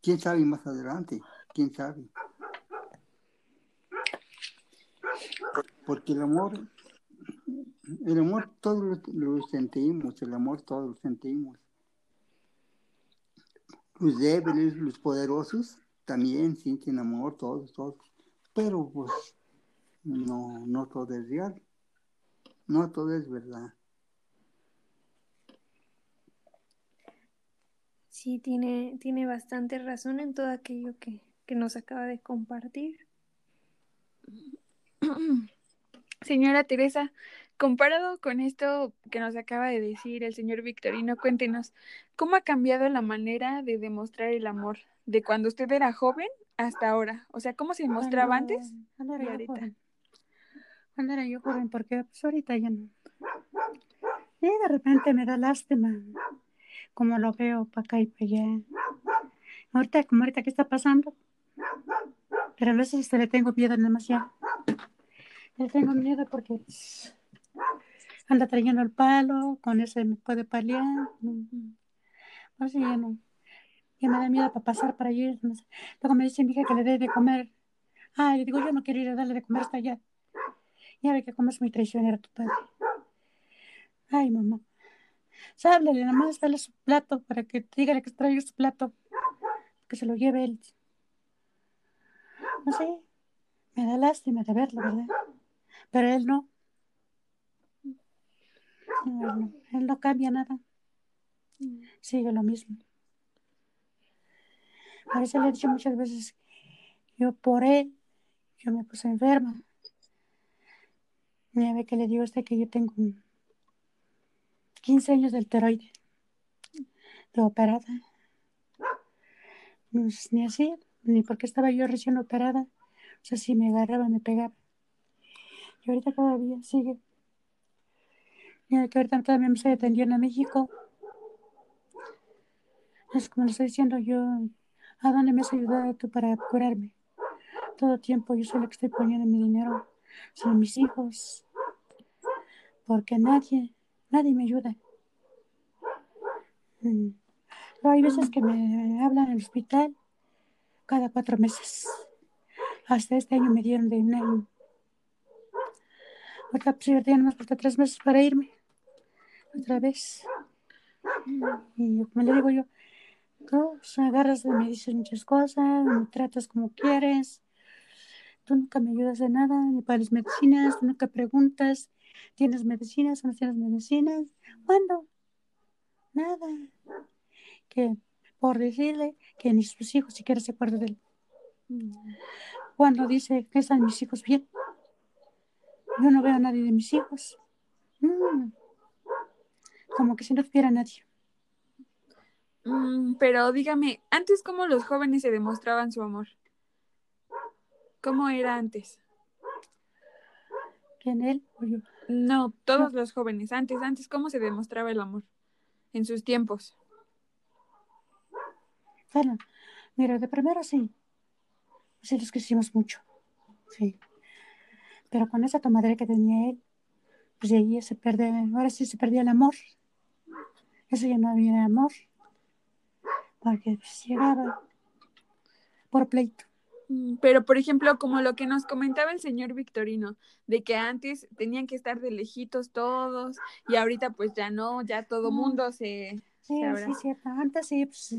[0.00, 1.20] ¿Quién sabe más adelante?
[1.52, 2.08] ¿Quién sabe?
[5.86, 6.68] Porque el amor,
[8.06, 11.58] el amor todos lo, sentimos, el amor todos lo sentimos.
[13.98, 17.96] Los débiles, los poderosos, también sienten amor, todos, todos.
[18.54, 19.12] Pero pues
[20.04, 21.60] no, no todo es real.
[22.66, 23.74] No todo es verdad.
[28.22, 31.22] Sí, tiene, tiene bastante razón en todo aquello que,
[31.56, 32.96] nos acaba de compartir.
[36.22, 37.12] Señora Teresa,
[37.56, 41.72] comparado con esto que nos acaba de decir el señor Victorino, cuéntenos,
[42.16, 46.90] ¿cómo ha cambiado la manera de demostrar el amor de cuando usted era joven hasta
[46.90, 47.26] ahora?
[47.32, 49.76] O sea, ¿cómo se mostraba antes cuando era Yo joven.
[50.94, 52.88] Cuando era yo joven, porque pues ahorita ya no.
[54.40, 56.02] Y de repente me da lástima
[56.94, 58.60] como lo veo para acá y para allá.
[59.72, 61.14] Ahorita, como ahorita, ¿qué está pasando?
[62.58, 64.30] Pero a veces este, le tengo miedo demasiado.
[65.70, 66.58] Tengo miedo porque
[68.28, 70.82] anda trayendo el palo, con ese me puede paliar.
[71.20, 73.16] No.
[73.98, 75.38] Ya me da miedo para pasar para allí.
[75.42, 77.52] Luego me dice mi hija que le dé de comer.
[78.16, 80.00] Ay, le digo, yo no quiero ir a darle de comer hasta allá.
[81.02, 82.52] Ya ve que comes muy traicionero tu padre.
[84.10, 84.60] Ay, mamá.
[85.64, 88.92] Háblale, nada más dale su plato para que dígale que traiga su plato,
[89.88, 90.60] que se lo lleve él.
[92.64, 92.86] No sé,
[93.74, 95.06] me da lástima de verlo, ¿verdad?
[95.92, 96.48] Pero él no.
[99.72, 100.58] él no, cambia nada.
[102.00, 102.76] Sigue lo mismo.
[105.12, 106.34] Por eso le he dicho muchas veces,
[107.18, 107.94] yo por él,
[108.58, 109.62] yo me puse enferma.
[111.52, 113.22] Ya ve que le digo a usted que yo tengo un
[114.80, 115.92] 15 años del teroide,
[117.34, 118.00] de operada.
[119.92, 122.62] Pues, ni así, ni porque estaba yo recién operada.
[122.62, 124.54] O sea, si me agarraba, me pegaba.
[125.82, 126.98] Y ahorita todavía sigue.
[128.68, 130.70] Y que ahorita me estoy atendiendo a México.
[133.14, 134.18] Es como le estoy diciendo yo,
[135.00, 136.90] ¿a dónde me has ayudado tú para curarme?
[137.76, 139.86] Todo tiempo yo soy la que estoy poniendo mi dinero.
[140.34, 141.44] Son mis hijos.
[142.86, 143.74] Porque nadie
[144.12, 144.76] nadie me ayuda.
[146.82, 147.10] Mm.
[147.84, 149.96] hay veces que me hablan en el hospital
[150.86, 151.88] cada cuatro meses.
[152.86, 154.51] Hasta este año me dieron de un.
[156.52, 158.50] Otra pues yo tenía más hasta tres meses para irme.
[159.58, 160.24] Otra vez.
[161.76, 162.64] Y como le digo yo,
[163.48, 167.42] tú agarras y me dices muchas cosas, me tratas como quieres.
[168.44, 171.90] Tú nunca me ayudas de nada, ni para las medicinas, tú nunca preguntas
[172.34, 174.26] ¿Tienes medicinas o no tienes medicinas?
[174.66, 175.06] ¿Cuándo?
[176.12, 176.46] Nada.
[177.68, 177.96] Que
[178.38, 180.98] por decirle que ni sus hijos siquiera se acuerdan de él.
[182.76, 184.48] Cuando dice que están mis hijos bien.
[185.98, 187.38] Yo no veo a nadie de mis hijos.
[188.00, 188.52] Mm.
[189.96, 191.04] Como que si no tuviera nadie.
[192.64, 196.28] Mm, pero dígame, antes cómo los jóvenes se demostraban su amor.
[198.00, 198.98] ¿Cómo era antes?
[201.00, 201.78] ¿Quién él o yo?
[202.08, 203.52] No, todos los jóvenes.
[203.52, 205.22] Antes, antes, ¿cómo se demostraba el amor?
[205.92, 206.76] En sus tiempos.
[209.12, 209.36] Bueno,
[209.96, 210.90] mira, de primero sí.
[212.02, 213.00] Sí, los quisimos mucho.
[213.70, 213.98] Sí.
[215.12, 216.62] Pero con esa tomadera que tenía él,
[217.38, 219.54] pues de ahí se pierde, ahora sí se perdía el amor.
[220.88, 221.92] Eso ya no había amor.
[223.38, 224.60] Porque pues, llegaba
[225.90, 226.44] por pleito.
[226.88, 231.28] Mm, pero, por ejemplo, como lo que nos comentaba el señor Victorino, de que antes
[231.36, 233.36] tenían que estar de lejitos todos
[233.68, 237.28] y ahorita pues ya no, ya todo mundo se, Sí, sí, cierto.
[237.28, 238.16] Antes sí, pues,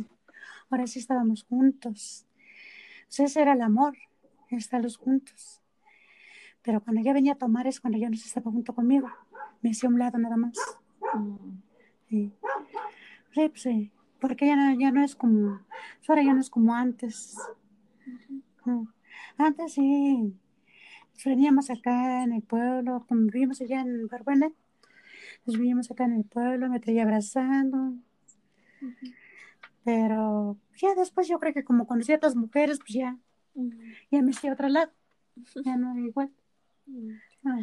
[0.70, 2.26] ahora sí estábamos juntos.
[3.08, 3.98] Pues ese era el amor,
[4.50, 5.63] estarlos juntos.
[6.64, 9.10] Pero cuando ya venía a tomar es cuando ya no se estaba junto conmigo.
[9.62, 10.54] Me hacía un lado nada más.
[11.14, 11.62] Mm.
[12.10, 12.34] Sí.
[13.34, 13.92] Sí, pues sí.
[14.20, 15.60] Porque ya no, ya no es como,
[16.08, 17.38] ahora ya no es como antes.
[19.38, 20.34] Antes sí,
[21.26, 24.52] veníamos acá en el pueblo, como vivimos allá en Barbuena,
[25.46, 27.96] nos vivimos acá en el pueblo, me traía abrazando.
[29.84, 33.18] Pero ya después yo creo que como conocí a otras mujeres, pues ya,
[34.10, 34.92] ya me estoy a otro lado.
[35.66, 36.32] Ya no igual.
[37.46, 37.60] Ah,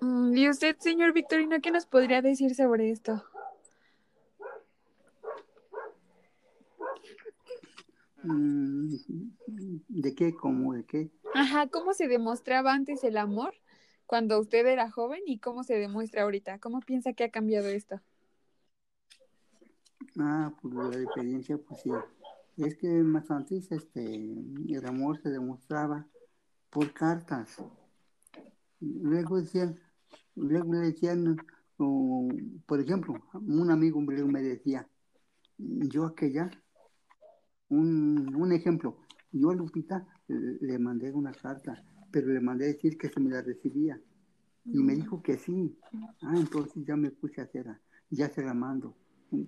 [0.00, 3.22] mm, ¿Y usted, señor Victorino, qué nos podría decir sobre esto?
[8.22, 8.94] Mm,
[9.88, 10.34] ¿De qué?
[10.34, 10.74] ¿Cómo?
[10.74, 11.10] ¿De qué?
[11.34, 13.54] Ajá, ¿cómo se demostraba antes el amor
[14.06, 16.58] cuando usted era joven y cómo se demuestra ahorita?
[16.58, 18.00] ¿Cómo piensa que ha cambiado esto?
[20.18, 21.90] Ah, pues la diferencia, pues sí.
[22.58, 26.06] Es que más antes este, el amor se demostraba
[26.72, 27.62] por cartas.
[28.80, 29.78] Luego decían,
[30.34, 31.36] luego le decían,
[31.76, 34.88] por ejemplo, un amigo me decía,
[35.58, 36.50] yo aquella
[37.68, 38.98] un, un ejemplo,
[39.30, 43.42] yo a Lupita le mandé una carta, pero le mandé decir que se me la
[43.42, 44.00] recibía.
[44.64, 45.76] Y me dijo que sí.
[46.22, 47.80] Ah, entonces ya me puse a hacerla.
[48.10, 48.96] Ya se la mando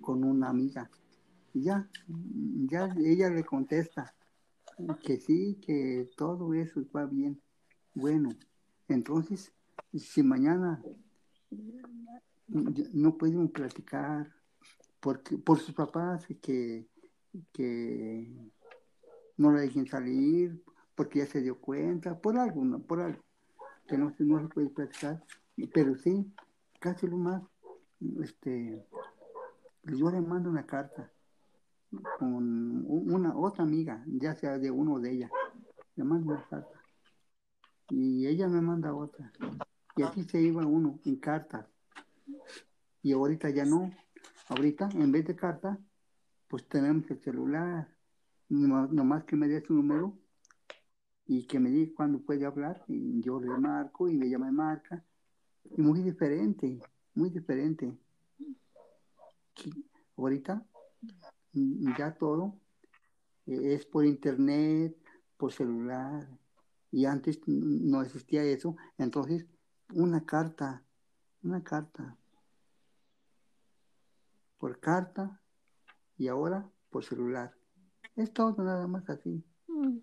[0.01, 0.89] con una amiga.
[1.53, 1.89] Ya,
[2.67, 4.13] ya ella le contesta
[5.03, 7.41] que sí, que todo eso va bien.
[7.93, 8.29] Bueno,
[8.87, 9.53] entonces,
[9.93, 10.83] si mañana
[12.47, 14.31] no podemos platicar
[14.99, 16.87] porque, por sus papás que
[17.51, 18.51] que
[19.37, 20.63] no la dejen salir
[20.95, 23.21] porque ya se dio cuenta, por algo, por algo,
[23.87, 25.21] que no, no se puede platicar,
[25.73, 26.33] pero sí,
[26.79, 27.43] casi lo más,
[28.21, 28.87] este,
[29.83, 31.11] yo le mando una carta
[32.19, 35.31] con una otra amiga, ya sea de uno o de ella,
[35.97, 36.81] mando una carta.
[37.89, 39.31] Y ella me manda otra.
[39.95, 41.65] Y así se iba uno en cartas
[43.05, 43.91] y ahorita ya no,
[44.49, 45.79] ahorita en vez de carta
[46.47, 47.87] pues tenemos el celular,
[48.49, 50.17] nomás, que me dé su número
[51.27, 55.03] y que me diga cuándo puede hablar y yo le marco y ella me marca.
[55.77, 56.79] Y muy diferente,
[57.13, 57.95] muy diferente.
[60.17, 60.65] Ahorita
[61.97, 62.59] ya todo
[63.45, 64.95] es por internet,
[65.37, 66.27] por celular,
[66.91, 69.45] y antes no existía eso, entonces
[69.93, 70.83] una carta,
[71.43, 72.17] una carta,
[74.57, 75.41] por carta
[76.17, 77.53] y ahora por celular.
[78.15, 79.43] Es todo nada más así.
[79.67, 79.97] Mm.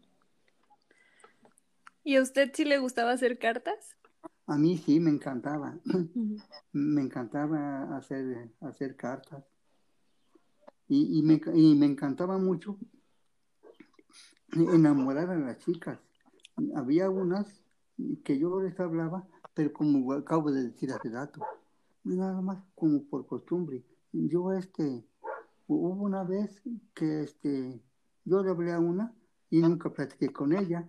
[2.04, 3.96] ¿Y a usted sí le gustaba hacer cartas?
[4.46, 5.78] A mí sí, me encantaba.
[6.72, 9.44] me encantaba hacer, hacer cartas.
[10.94, 12.78] Y, me, y me encantaba mucho
[14.52, 15.98] enamorar a las chicas.
[16.74, 17.62] Había unas
[18.24, 21.40] que yo les hablaba, pero como acabo de decir hace rato,
[22.05, 23.83] nada más como por costumbre.
[24.12, 25.07] Yo este
[25.66, 26.61] Hubo una vez
[26.94, 27.81] que este,
[28.24, 29.14] yo le hablé a una
[29.48, 30.87] y nunca platiqué con ella.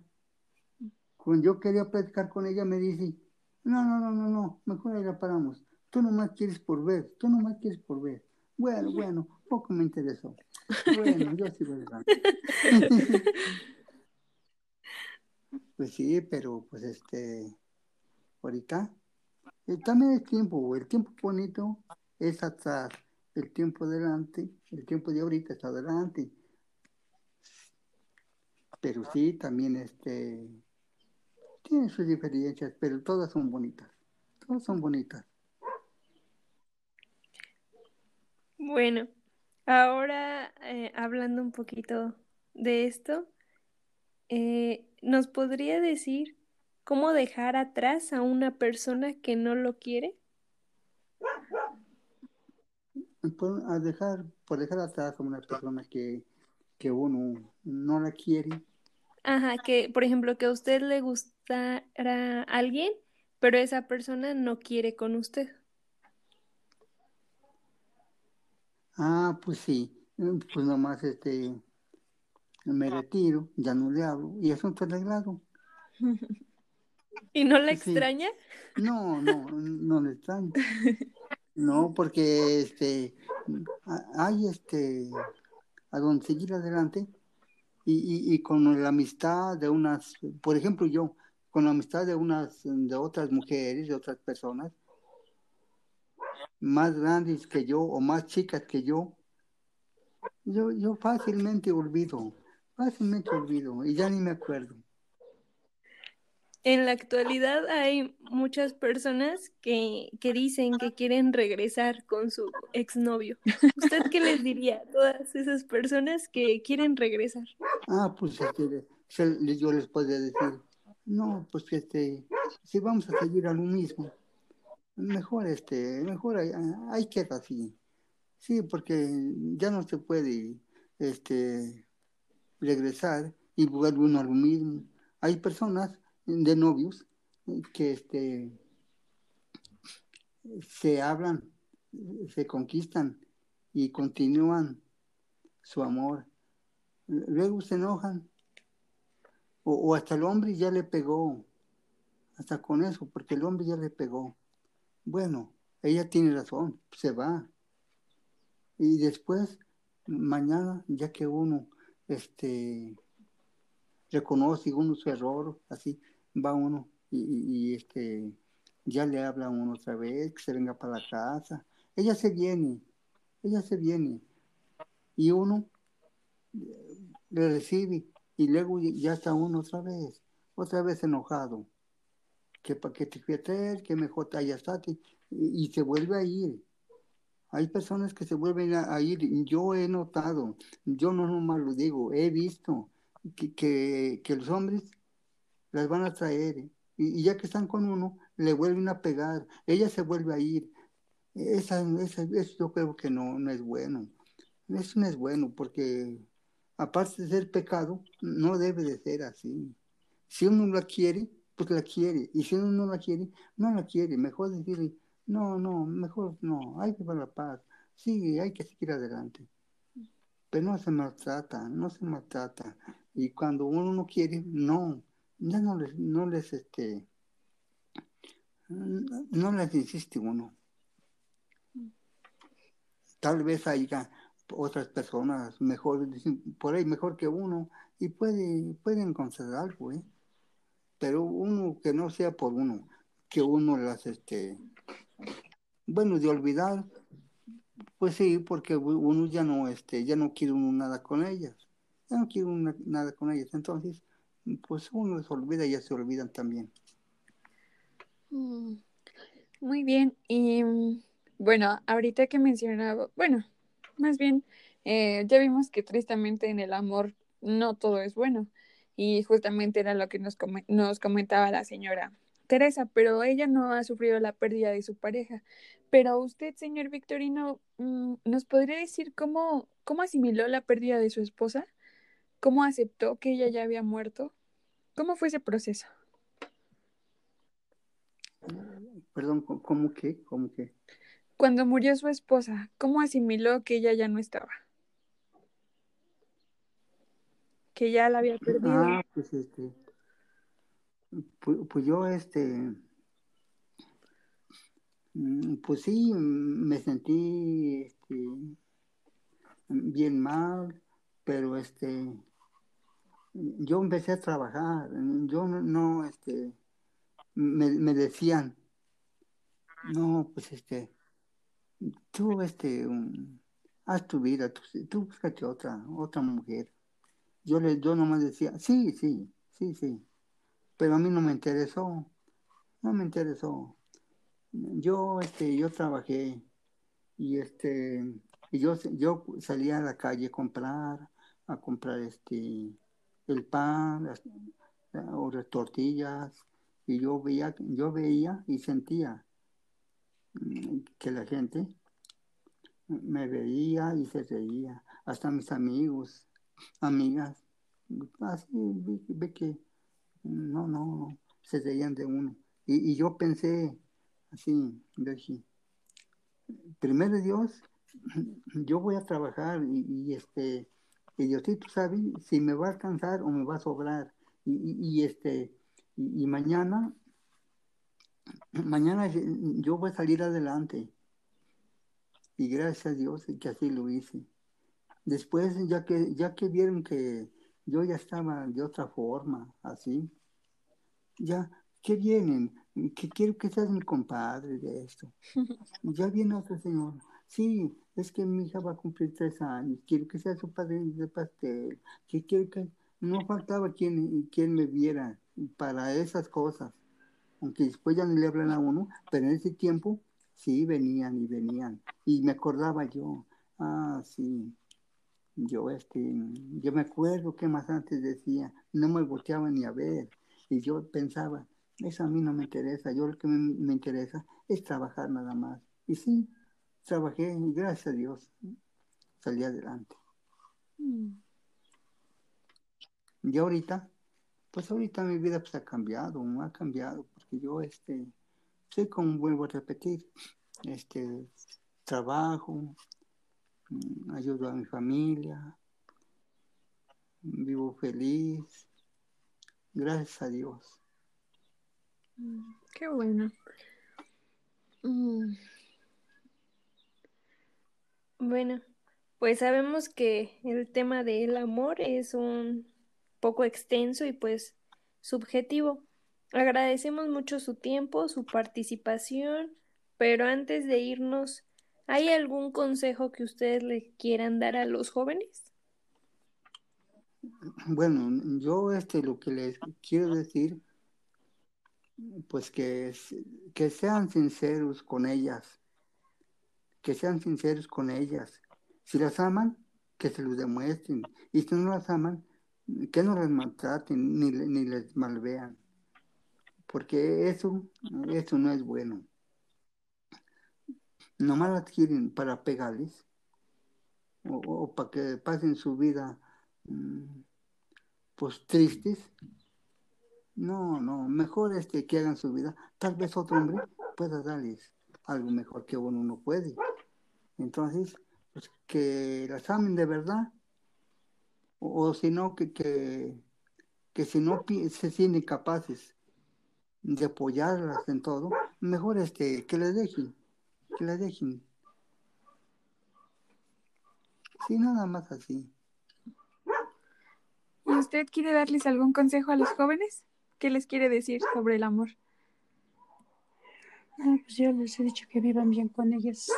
[1.16, 3.16] Cuando yo quería platicar con ella me dice,
[3.62, 5.64] no, no, no, no, no, mejor ahí la paramos.
[5.88, 8.24] Tú nomás quieres por ver, tú nomás quieres por ver.
[8.56, 10.34] Bueno, bueno, poco me interesó.
[10.96, 12.04] Bueno, yo sí verdad.
[15.76, 17.56] pues sí, pero pues este,
[18.42, 18.94] ahorita,
[19.66, 21.78] eh, también el tiempo, el tiempo bonito
[22.18, 22.90] es atrás
[23.34, 26.30] el tiempo adelante, el tiempo de ahorita está adelante.
[28.80, 30.48] Pero sí, también este,
[31.62, 33.90] tiene sus diferencias, pero todas son bonitas.
[34.46, 35.24] Todas son bonitas.
[38.66, 39.08] Bueno,
[39.66, 42.14] ahora eh, hablando un poquito
[42.54, 43.28] de esto,
[44.30, 46.38] eh, ¿nos podría decir
[46.82, 50.16] cómo dejar atrás a una persona que no lo quiere?
[53.36, 56.24] por, a dejar, por dejar atrás a una persona que,
[56.78, 58.62] que uno no la quiere.
[59.24, 62.92] Ajá, que por ejemplo que a usted le gustara alguien,
[63.40, 65.50] pero esa persona no quiere con usted.
[68.96, 71.54] Ah, pues sí, pues nomás este,
[72.64, 75.40] me retiro, ya no le hablo y eso está arreglado.
[77.32, 78.28] ¿Y no la extraña?
[78.76, 80.52] No, no, no le extraño.
[81.56, 83.14] No, porque este
[84.16, 85.08] hay este
[85.92, 87.06] a donde seguir adelante
[87.84, 91.16] y, y, con la amistad de unas, por ejemplo yo,
[91.50, 94.72] con la amistad de unas, de otras mujeres, de otras personas,
[96.60, 99.16] más grandes que yo o más chicas que yo,
[100.44, 102.34] yo, yo fácilmente olvido,
[102.76, 104.74] fácilmente olvido y ya ni me acuerdo.
[106.66, 113.36] En la actualidad hay muchas personas que, que, dicen que quieren regresar con su exnovio.
[113.76, 117.44] ¿Usted qué les diría a todas esas personas que quieren regresar?
[117.86, 118.86] Ah, pues este,
[119.58, 120.62] yo les podría decir,
[121.04, 122.24] no, pues este,
[122.62, 124.10] si vamos a seguir a lo mismo,
[124.96, 126.52] mejor este, mejor hay,
[126.90, 127.76] hay que así.
[128.38, 129.10] Sí, porque
[129.56, 130.60] ya no se puede
[130.98, 131.86] este,
[132.60, 134.84] regresar y jugar uno a lo mismo.
[135.20, 137.06] Hay personas de novios
[137.72, 138.52] que este,
[140.68, 141.50] se hablan,
[142.28, 143.18] se conquistan
[143.72, 144.82] y continúan
[145.62, 146.26] su amor.
[147.06, 148.28] Luego se enojan.
[149.62, 151.44] O, hasta el hombre ya le pegó.
[152.36, 154.36] Hasta con eso, porque el hombre ya le pegó.
[155.04, 155.52] Bueno,
[155.82, 157.46] ella tiene razón, se va.
[158.78, 159.58] Y después,
[160.06, 161.68] mañana, ya que uno
[162.08, 162.96] este,
[164.10, 166.00] reconoce uno su error, así,
[166.34, 168.32] va uno y, este
[168.86, 171.64] ya le habla uno otra vez, que se venga para la casa.
[171.96, 172.82] Ella se viene,
[173.42, 174.20] ella se viene.
[175.16, 175.68] Y uno
[177.30, 180.22] le recibe y luego ya está uno otra vez,
[180.54, 181.66] otra vez enojado.
[182.64, 184.80] Que para que te fíjate, que mejor te haya estado
[185.30, 186.64] y, se vuelve a ir.
[187.50, 189.20] Hay personas que se vuelven a, ir.
[189.44, 190.56] Yo he notado,
[190.86, 192.90] yo no nomás lo digo, he visto
[193.36, 194.82] que, que, que los hombres
[195.72, 196.70] las van a traer.
[196.96, 199.46] Y, ya que están con uno, le vuelven a pegar.
[199.66, 200.72] Ella se vuelve a ir.
[201.34, 204.08] Esa, esa, eso yo creo que no, no es bueno.
[204.68, 206.18] Eso no es bueno porque
[206.78, 209.74] aparte de ser pecado, no debe de ser así.
[210.28, 212.30] Si uno la quiere, pues la quiere.
[212.34, 214.16] Y si uno no la quiere, no la quiere.
[214.16, 214.94] Mejor decirle,
[215.26, 217.60] no, no, mejor no, hay que ver la paz.
[217.94, 219.46] Sí, hay que seguir adelante.
[220.50, 222.76] Pero no se maltrata, no se maltrata.
[223.14, 225.02] Y cuando uno no quiere, no
[225.38, 227.06] ya no les, no les, este,
[228.68, 230.56] no les insiste uno.
[233.20, 234.10] Tal vez haya
[234.52, 236.06] otras personas mejor,
[236.58, 240.02] por ahí mejor que uno, y puede, pueden conceder algo, ¿eh?
[240.98, 242.88] Pero uno que no sea por uno,
[243.28, 244.58] que uno las, este,
[245.86, 246.84] bueno, de olvidar,
[247.98, 251.56] pues sí, porque uno ya no, este, ya no quiere uno nada con ellas,
[252.08, 252.48] ya no quiere
[252.84, 254.02] nada con ellas, entonces
[254.68, 256.70] pues uno se olvida y ya se olvidan también.
[258.30, 258.74] Mm,
[259.60, 260.62] muy bien, y
[261.38, 263.44] bueno, ahorita que mencionaba, bueno,
[263.96, 264.44] más bien,
[264.84, 268.46] eh, ya vimos que tristemente en el amor no todo es bueno,
[268.96, 270.36] y justamente era lo que nos,
[270.68, 272.12] nos comentaba la señora
[272.46, 275.42] Teresa, pero ella no ha sufrido la pérdida de su pareja.
[275.90, 281.20] Pero usted, señor Victorino, mm, ¿nos podría decir cómo, cómo asimiló la pérdida de su
[281.20, 281.66] esposa?
[282.40, 284.32] ¿Cómo aceptó que ella ya había muerto?
[284.94, 285.86] ¿Cómo fue ese proceso?
[289.14, 290.22] Perdón, ¿cómo qué?
[290.24, 290.74] ¿Cómo qué?
[291.36, 294.50] Cuando murió su esposa, ¿cómo asimiló que ella ya no estaba?
[297.74, 298.70] Que ya la había perdido.
[298.72, 299.74] Ah, pues este.
[301.40, 302.74] Pues, pues yo, este.
[305.14, 308.16] Mm, pues sí, me sentí este,
[309.68, 310.80] bien mal,
[311.24, 312.12] pero este
[313.34, 314.88] yo empecé a trabajar,
[315.26, 316.52] yo no, este,
[317.34, 318.56] me, decían,
[319.92, 320.92] no, pues este,
[322.12, 322.86] tú, este,
[323.86, 326.70] haz tu vida, tú, tú búscate otra, otra mujer.
[327.44, 330.06] Yo, le, yo nomás decía, sí, sí, sí, sí,
[330.76, 332.10] pero a mí no me interesó,
[332.82, 333.76] no me interesó.
[334.52, 336.42] Yo, este, yo trabajé
[337.16, 338.04] y este,
[338.52, 341.08] yo, yo salía a la calle a comprar,
[341.46, 342.72] a comprar este,
[343.26, 344.08] el pan
[345.12, 346.44] o las tortillas
[346.86, 349.24] y yo veía, yo veía y sentía
[350.34, 351.68] mm, que la gente
[352.86, 356.26] me veía y se reía, hasta mis amigos,
[356.80, 357.44] amigas,
[358.20, 358.46] así
[359.08, 359.58] ve, que
[360.22, 362.36] no, no, se reían de uno.
[362.66, 363.78] Y, yo pensé
[364.30, 365.42] así, dije,
[366.80, 367.62] primero Dios,
[368.54, 370.68] yo voy a trabajar y este
[371.16, 374.12] y Diosito sabe si me va a alcanzar o me va a sobrar.
[374.44, 375.54] Y, este,
[375.96, 376.92] y, mañana,
[378.52, 380.92] mañana yo voy a salir adelante.
[382.36, 384.26] Y gracias a Dios que así lo hice.
[385.04, 387.30] Después, ya que, ya que vieron que
[387.66, 390.10] yo ya estaba de otra forma, así,
[391.18, 391.50] ya
[391.82, 392.52] ¿qué vienen?
[392.96, 395.12] Que quiero que seas mi compadre de esto.
[395.82, 396.94] ya viene otro señor.
[397.26, 399.78] Sí, es que mi hija va a cumplir tres años.
[399.86, 401.80] Quiero que sea su padre de pastel.
[402.08, 402.68] Que quiero que
[403.00, 405.20] no faltaba quien, quien me viera
[405.56, 406.72] para esas cosas.
[407.40, 410.00] Aunque después ya no le hablan a uno, pero en ese tiempo
[410.34, 411.82] sí venían y venían.
[412.04, 413.26] Y me acordaba yo,
[413.58, 414.52] ah, sí,
[415.36, 416.00] yo este,
[416.62, 420.08] yo me acuerdo que más antes decía, no me volteaba ni a ver.
[420.48, 421.46] Y yo pensaba,
[421.78, 425.60] eso a mí no me interesa, yo lo que me, interesa es trabajar nada más.
[425.86, 426.28] Y sí,
[426.84, 428.30] trabajé y gracias a Dios
[429.20, 429.96] salí adelante.
[430.78, 431.10] Mm.
[433.22, 433.90] Y ahorita,
[434.50, 438.06] pues ahorita mi vida pues ha cambiado, ha cambiado, porque yo este,
[438.68, 440.06] soy como vuelvo a repetir,
[440.64, 441.26] este,
[441.84, 442.76] trabajo,
[444.12, 445.56] ayudo a mi familia,
[447.22, 448.68] vivo feliz,
[449.72, 450.80] gracias a Dios.
[452.74, 453.30] Qué bueno.
[454.82, 455.34] Mm.
[458.18, 458.60] Bueno,
[459.18, 462.66] pues sabemos que el tema del amor es un
[463.20, 464.54] poco extenso y pues
[465.00, 465.82] subjetivo.
[466.32, 469.52] Agradecemos mucho su tiempo, su participación,
[469.96, 471.44] pero antes de irnos,
[471.86, 475.52] ¿hay algún consejo que ustedes le quieran dar a los jóvenes?
[477.66, 478.10] Bueno,
[478.40, 480.60] yo este lo que les quiero decir
[482.28, 482.94] pues que,
[483.54, 485.60] que sean sinceros con ellas,
[486.82, 488.40] que sean sinceros con ellas.
[488.82, 489.56] Si las aman,
[489.98, 491.02] que se los demuestren.
[491.32, 492.24] Y si no las aman,
[492.92, 495.56] que no las maltraten ni, ni les malvean.
[496.66, 497.66] Porque eso,
[498.08, 499.02] eso no es bueno.
[501.18, 503.06] Nomás las quieren para pegarles
[504.24, 506.18] o, para que pasen su vida
[506.64, 507.04] mm,
[508.16, 508.98] pues tristes
[510.36, 512.56] no, no, mejor este que hagan su vida.
[512.78, 513.64] Tal vez otro hombre
[513.96, 514.72] pueda darles
[515.04, 516.56] algo mejor que uno no puede.
[517.38, 517.96] Entonces,
[518.32, 520.32] pues que las amen de verdad.
[521.60, 523.22] O, si no, que, que,
[523.92, 525.94] que si no se sienten capaces
[526.82, 530.14] de apoyarlas en todo, mejor este que les dejen,
[530.78, 531.42] que les dejen.
[534.46, 535.50] Sí, nada más así.
[537.66, 540.04] ¿Y usted quiere darles algún consejo a los jóvenes?
[540.38, 541.88] ¿Qué les quiere decir sobre el amor?
[544.00, 546.28] Ah, pues yo les he dicho que vivan bien con ellas.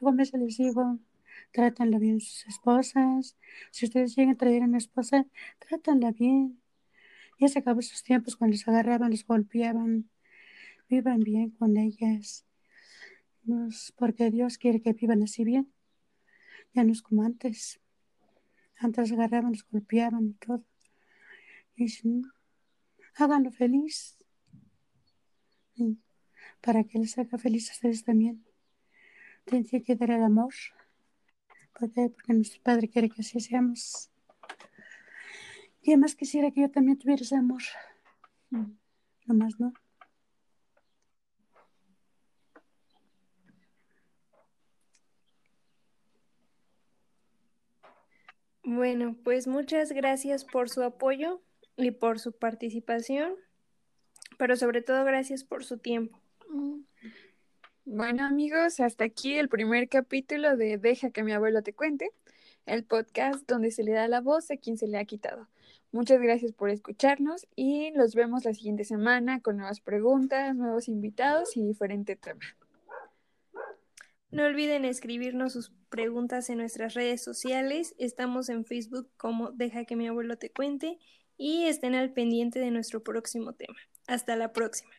[0.00, 0.98] Luego me les digo,
[1.52, 3.36] trátanla bien sus esposas.
[3.70, 5.26] Si ustedes llegan a traer una esposa,
[5.58, 6.60] trátanla bien.
[7.40, 10.08] Ya se acabó esos tiempos cuando les agarraban, les golpeaban.
[10.88, 12.44] Vivan bien con ellas.
[13.96, 15.72] Porque Dios quiere que vivan así bien.
[16.72, 17.80] Ya no es como antes.
[18.76, 20.64] Antes agarraban, les golpeaban y todo.
[21.76, 21.86] Y
[23.16, 24.16] háganlo feliz.
[26.60, 28.44] Para que les haga feliz a ustedes también.
[29.44, 30.54] Tienen que dar el amor.
[31.78, 34.10] Porque nuestro Padre quiere que así seamos.
[35.82, 37.62] Y además quisiera que yo también tuviera ese amor.
[38.50, 39.72] No más, ¿no?
[48.64, 51.42] Bueno, pues muchas gracias por su apoyo
[51.76, 53.34] y por su participación,
[54.38, 56.18] pero sobre todo gracias por su tiempo.
[57.84, 62.10] Bueno amigos, hasta aquí el primer capítulo de Deja que mi abuelo te cuente,
[62.64, 65.46] el podcast donde se le da la voz a quien se le ha quitado.
[65.92, 71.54] Muchas gracias por escucharnos y los vemos la siguiente semana con nuevas preguntas, nuevos invitados
[71.58, 72.56] y diferente tema.
[74.34, 77.94] No olviden escribirnos sus preguntas en nuestras redes sociales.
[77.98, 80.98] Estamos en Facebook como Deja que mi abuelo te cuente
[81.36, 83.76] y estén al pendiente de nuestro próximo tema.
[84.08, 84.90] Hasta la próxima.